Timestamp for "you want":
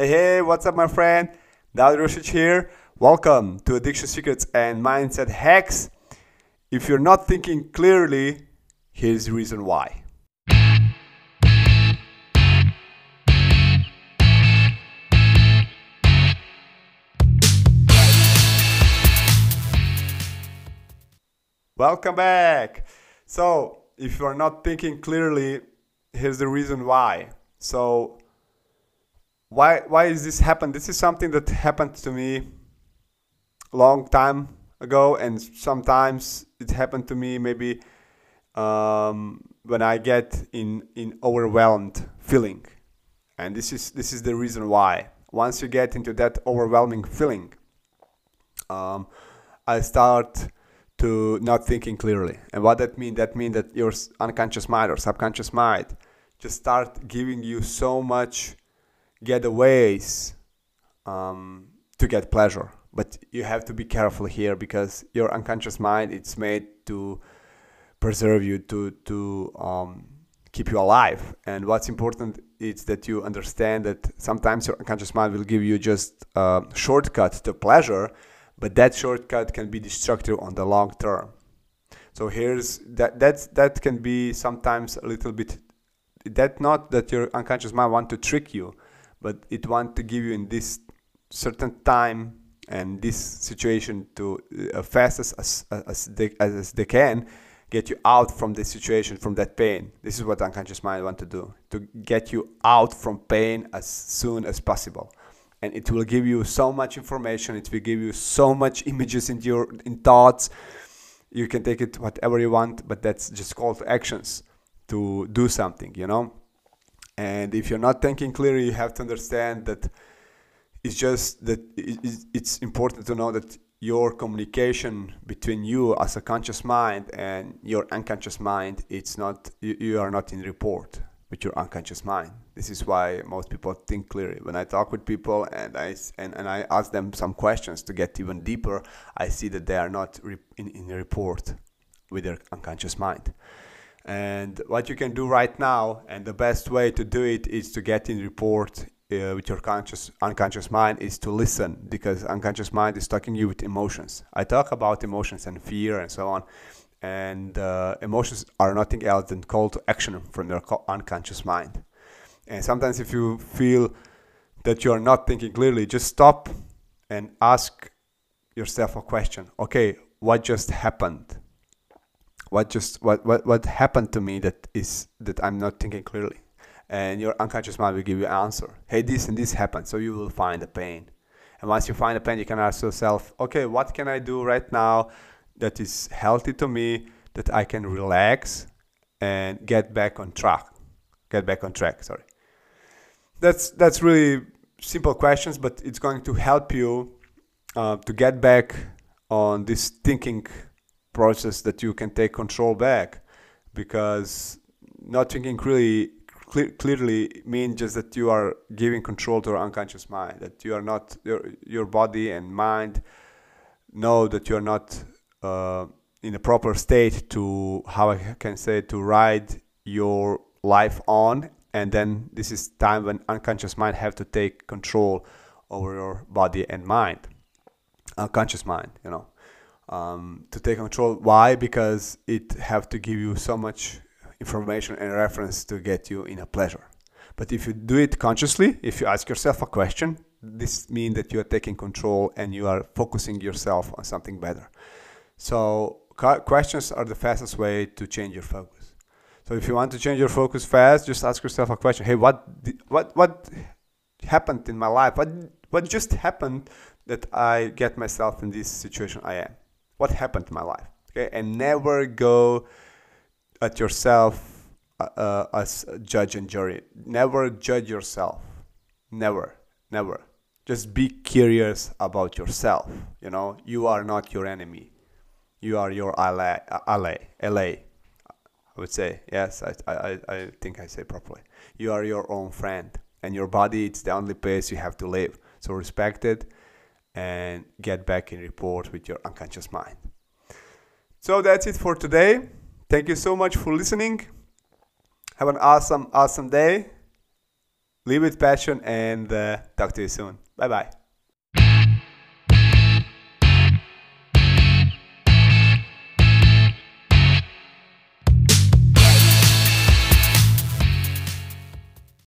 112.38-112.86, 249.66-249.90